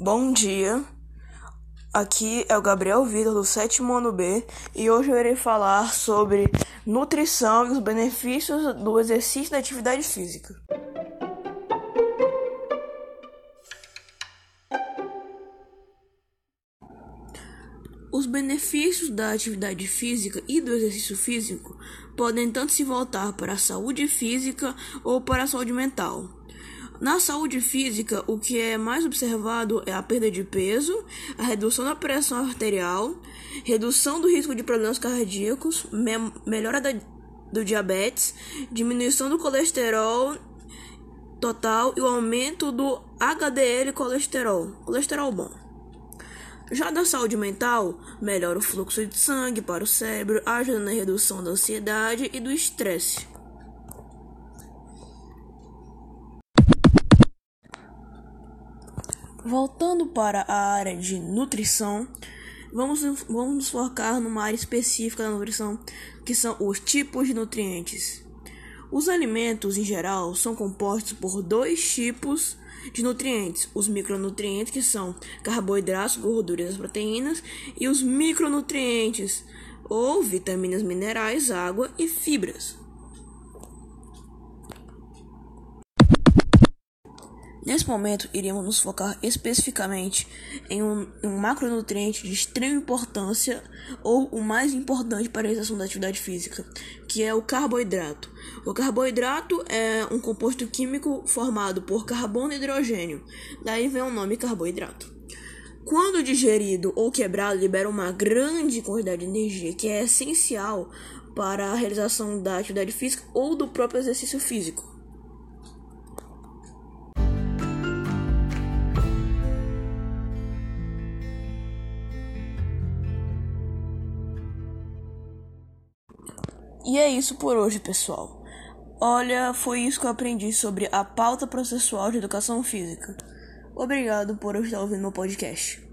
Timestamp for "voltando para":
59.48-60.42